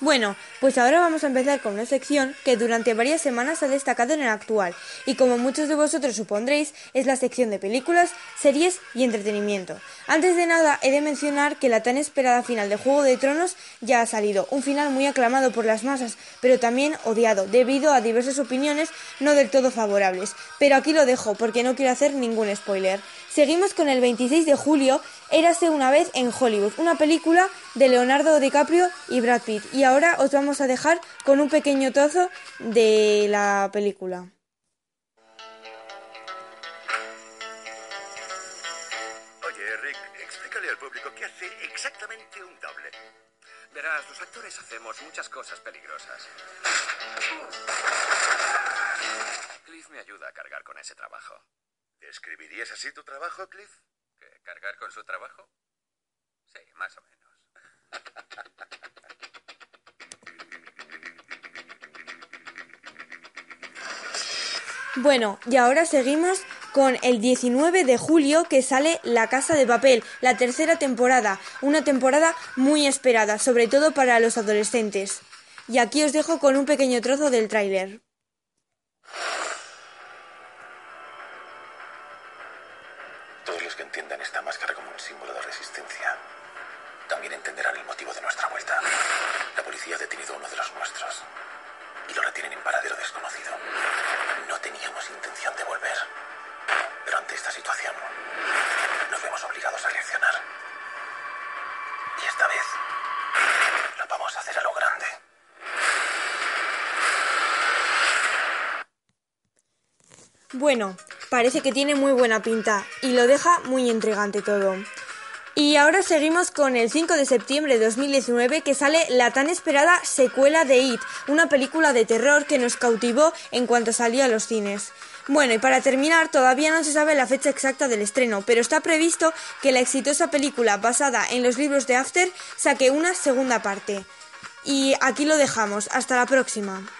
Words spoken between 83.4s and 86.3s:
Todos los que entiendan esta máscara como un símbolo de resistencia